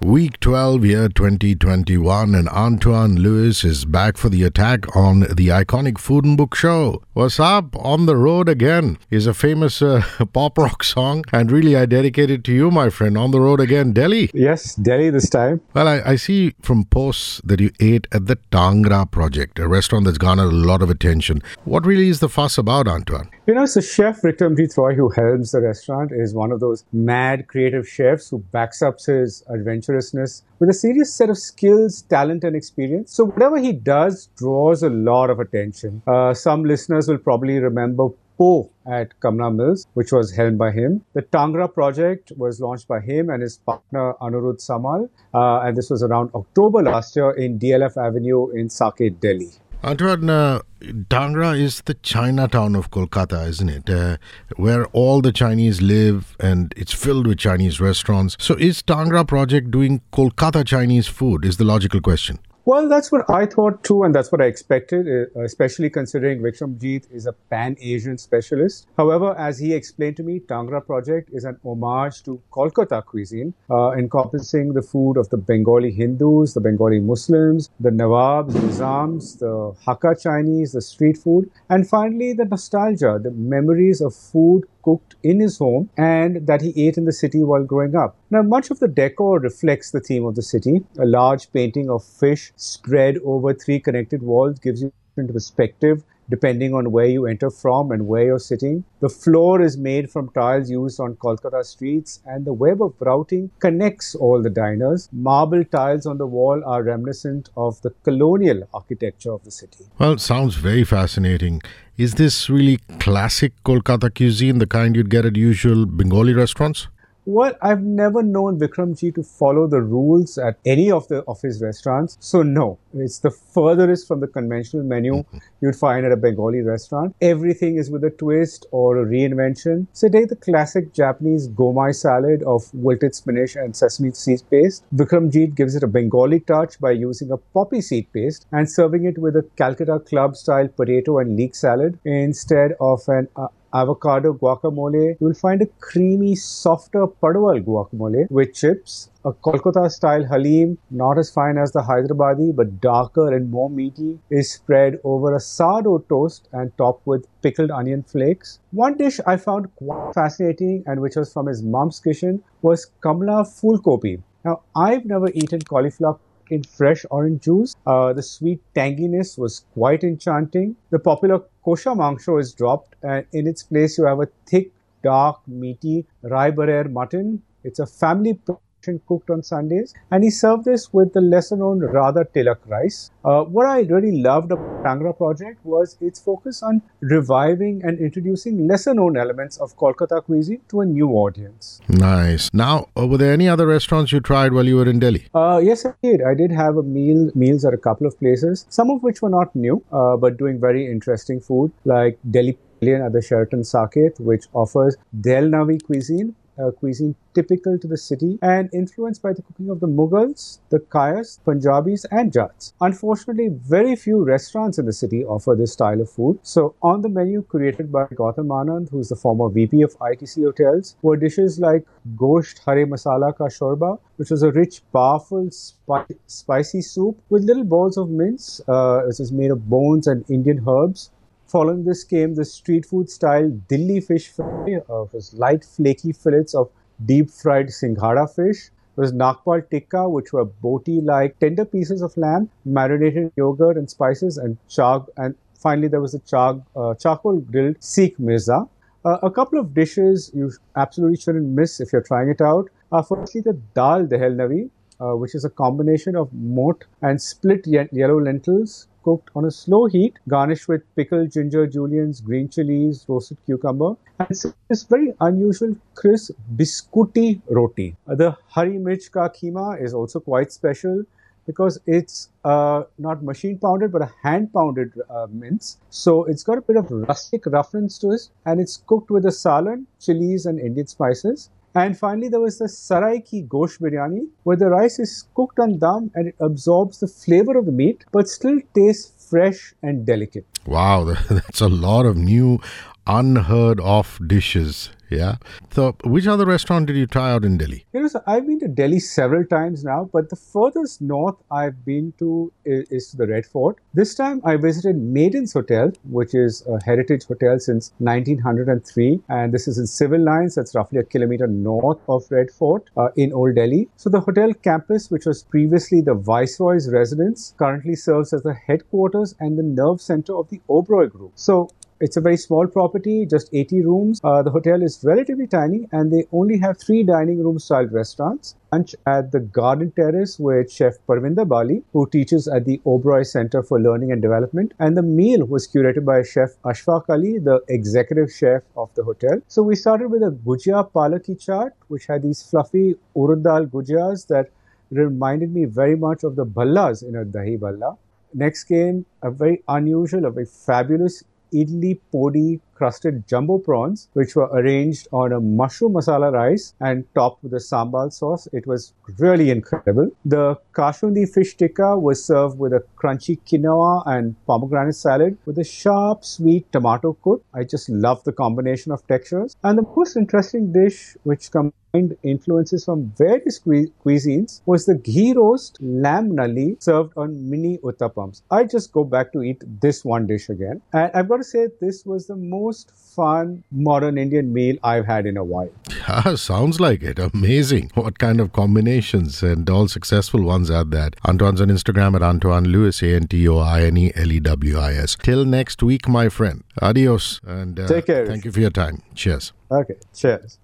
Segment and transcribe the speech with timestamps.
[0.00, 5.98] Week 12, year 2021, and Antoine Lewis is back for the attack on the iconic
[5.98, 7.02] Food and Book Show.
[7.14, 7.74] What's up?
[7.74, 12.30] On the Road Again is a famous uh, pop rock song, and really I dedicate
[12.30, 13.18] it to you, my friend.
[13.18, 14.30] On the Road Again, Delhi.
[14.32, 15.60] Yes, Delhi this time.
[15.74, 20.04] Well, I, I see from posts that you ate at the Tangra Project, a restaurant
[20.04, 21.42] that's garnered a lot of attention.
[21.64, 23.30] What really is the fuss about, Antoine?
[23.48, 27.48] You know, so Chef Vikramjit Roy, who helms the restaurant, is one of those mad
[27.48, 32.54] creative chefs who backs up his adventurousness with a serious set of skills, talent, and
[32.54, 33.10] experience.
[33.10, 36.02] So whatever he does draws a lot of attention.
[36.06, 41.02] Uh, some listeners will probably remember Po at Kamla Mills, which was helmed by him.
[41.14, 45.88] The Tangra project was launched by him and his partner Anuruddh Samal, uh, and this
[45.88, 49.52] was around October last year in DLF Avenue in Saket, Delhi.
[49.84, 53.88] Antoine, uh, Tangra is the Chinatown of Kolkata, isn't it?
[53.88, 54.16] Uh,
[54.56, 58.36] where all the Chinese live and it's filled with Chinese restaurants.
[58.40, 61.44] So, is Tangra project doing Kolkata Chinese food?
[61.44, 62.40] Is the logical question.
[62.68, 67.10] Well, that's what I thought too, and that's what I expected, uh, especially considering Vikramjit
[67.10, 68.86] is a pan Asian specialist.
[68.98, 73.92] However, as he explained to me, Tangra Project is an homage to Kolkata cuisine, uh,
[73.92, 79.74] encompassing the food of the Bengali Hindus, the Bengali Muslims, the Nawabs, the Nizams, the
[79.86, 85.40] Hakka Chinese, the street food, and finally the nostalgia, the memories of food cooked in
[85.40, 88.16] his home and that he ate in the city while growing up.
[88.30, 90.84] Now, much of the decor reflects the theme of the city.
[90.98, 94.92] A large painting of fish spread over three connected walls gives you
[95.26, 98.84] perspective depending on where you enter from and where you're sitting.
[99.00, 103.50] The floor is made from tiles used on Kolkata streets, and the web of routing
[103.60, 105.08] connects all the diners.
[105.12, 109.86] Marble tiles on the wall are reminiscent of the colonial architecture of the city.
[109.98, 111.62] Well, it sounds very fascinating.
[111.96, 116.88] Is this really classic Kolkata cuisine, the kind you'd get at usual Bengali restaurants?
[117.30, 121.60] Well, I've never known Vikramji to follow the rules at any of the of his
[121.60, 122.16] restaurants.
[122.20, 125.36] So no, it's the furthest from the conventional menu mm-hmm.
[125.60, 127.14] you'd find at a Bengali restaurant.
[127.20, 129.88] Everything is with a twist or a reinvention.
[129.92, 134.86] So take the classic Japanese gomai salad of wilted spinach and sesame seed paste.
[134.94, 139.18] Vikramjit gives it a Bengali touch by using a poppy seed paste and serving it
[139.18, 145.16] with a Calcutta Club style potato and leek salad instead of an uh, avocado guacamole,
[145.20, 151.18] you will find a creamy, softer Padwal guacamole with chips, a Kolkata style halim, not
[151.18, 156.04] as fine as the Hyderabadi but darker and more meaty, is spread over a sourdough
[156.08, 158.60] toast and topped with pickled onion flakes.
[158.70, 163.44] One dish I found quite fascinating and which was from his mom's kitchen was Kamla
[163.46, 164.22] Fulkopi.
[164.44, 166.18] Now, I've never eaten cauliflower
[166.50, 167.74] in fresh orange juice.
[167.86, 170.76] Uh, the sweet tanginess was quite enchanting.
[170.90, 174.72] The popular kosha mangsho is dropped, and in its place, you have a thick,
[175.02, 177.42] dark, meaty Robibarer mutton.
[177.64, 178.38] It's a family
[179.06, 183.10] cooked on Sundays, and he served this with the lesser known Radha Tilak rice.
[183.24, 188.66] Uh, what I really loved about Tangra project was its focus on reviving and introducing
[188.66, 191.80] lesser known elements of Kolkata cuisine to a new audience.
[191.88, 192.48] Nice.
[192.52, 195.26] Now, uh, were there any other restaurants you tried while you were in Delhi?
[195.34, 196.22] Uh, yes, I did.
[196.22, 199.30] I did have a meal meals at a couple of places, some of which were
[199.30, 204.44] not new, uh, but doing very interesting food like Delhi at the Sheraton Saket, which
[204.52, 209.80] offers Dehlnavi cuisine uh, cuisine typical to the city and influenced by the cooking of
[209.80, 212.72] the Mughals, the Kayas, Punjabis, and Jats.
[212.80, 216.38] Unfortunately, very few restaurants in the city offer this style of food.
[216.42, 220.96] So, on the menu created by Gautam Anand, who's the former VP of ITC Hotels,
[221.02, 221.84] were dishes like
[222.16, 227.64] Gosht Hare Masala Ka Shorba, which was a rich, powerful, spi- spicy soup with little
[227.64, 231.10] balls of mince, uh, which is made of bones and Indian herbs.
[231.48, 236.54] Following this came the street food style Dilli fish fry, uh, was light flaky fillets
[236.54, 236.70] of
[237.04, 238.70] deep fried singhara fish.
[238.94, 243.88] There was Nagpal tikka, which were boti like tender pieces of lamb, marinated yogurt and
[243.90, 245.08] spices, and chag.
[245.16, 248.68] And finally, there was the chag, uh, charcoal grilled seekh mirza.
[249.04, 252.68] Uh, a couple of dishes you absolutely shouldn't miss if you're trying it out.
[252.92, 254.68] Uh, firstly, the dal dehlnavi,
[255.00, 259.50] uh, which is a combination of moat and split ye- yellow lentils cooked on a
[259.50, 264.28] slow heat, garnished with pickled ginger juliennes, green chilies, roasted cucumber, and
[264.68, 267.88] this very unusual crisp biscuity roti.
[268.06, 271.04] The Hari Mirch Ka Keema is also quite special
[271.46, 275.78] because it's uh, not machine pounded but a hand pounded uh, mince.
[275.88, 279.34] So it's got a bit of rustic roughness to it and it's cooked with a
[279.44, 281.48] salan, chilies, and Indian spices.
[281.78, 285.78] And finally, there was the Sarai Ki Gosht Biryani, where the rice is cooked on
[285.78, 290.44] dum and it absorbs the flavor of the meat, but still tastes fresh and delicate.
[290.66, 292.58] Wow, that's a lot of new,
[293.06, 294.90] unheard of dishes.
[295.10, 295.36] Yeah.
[295.72, 297.86] So, which other restaurant did you try out in Delhi?
[297.92, 301.84] You know, so I've been to Delhi several times now, but the furthest north I've
[301.84, 303.78] been to is, to the Red Fort.
[303.94, 309.66] This time I visited Maiden's Hotel, which is a heritage hotel since 1903, and this
[309.66, 310.54] is in Civil Lines.
[310.54, 313.88] That's roughly a kilometer north of Red Fort uh, in Old Delhi.
[313.96, 319.34] So the hotel campus, which was previously the Viceroy's residence, currently serves as the headquarters
[319.40, 321.32] and the nerve center of the Oberoi Group.
[321.34, 324.20] So it's a very small property, just 80 rooms.
[324.22, 328.54] Uh, the hotel is relatively tiny and they only have three dining room style restaurants.
[328.72, 333.62] Lunch at the Garden Terrace with Chef Parvinder Bali, who teaches at the Oberoi Center
[333.62, 334.72] for Learning and Development.
[334.78, 339.40] And the meal was curated by Chef Ashfaq Ali, the executive chef of the hotel.
[339.48, 344.26] So we started with a Gujia Palaki chaat, which had these fluffy urad dal gujiyas
[344.28, 344.50] that
[344.90, 347.96] reminded me very much of the ballas in a dahi balla.
[348.34, 354.48] Next came a very unusual, a very fabulous idli podi crusted jumbo prawns, which were
[354.60, 358.48] arranged on a mushroom masala rice and topped with a sambal sauce.
[358.52, 360.10] It was really incredible.
[360.24, 365.64] The Kashmiri fish tikka was served with a crunchy quinoa and pomegranate salad with a
[365.64, 367.40] sharp, sweet tomato cut.
[367.52, 369.56] I just love the combination of textures.
[369.64, 371.72] And the most interesting dish, which comes
[372.22, 378.42] influences from various cuisines was the ghee roast lamb nalli served on mini uttapams.
[378.50, 380.82] I just go back to eat this one dish again.
[380.92, 382.67] And I've got to say, this was the most
[383.18, 385.70] fun modern Indian meal I've had in a while.
[385.90, 387.18] Yeah, sounds like it.
[387.18, 387.90] Amazing.
[387.94, 391.16] What kind of combinations and all successful ones at that.
[391.26, 394.40] Antoine's on Instagram at Antoine Lewis, A N T O I N E L E
[394.40, 395.16] W I S.
[395.20, 396.62] Till next week, my friend.
[396.80, 397.40] Adios.
[397.44, 398.24] And uh, take care.
[398.26, 399.02] Thank you for your time.
[399.14, 399.52] Cheers.
[399.70, 399.94] Okay.
[400.14, 400.58] Cheers.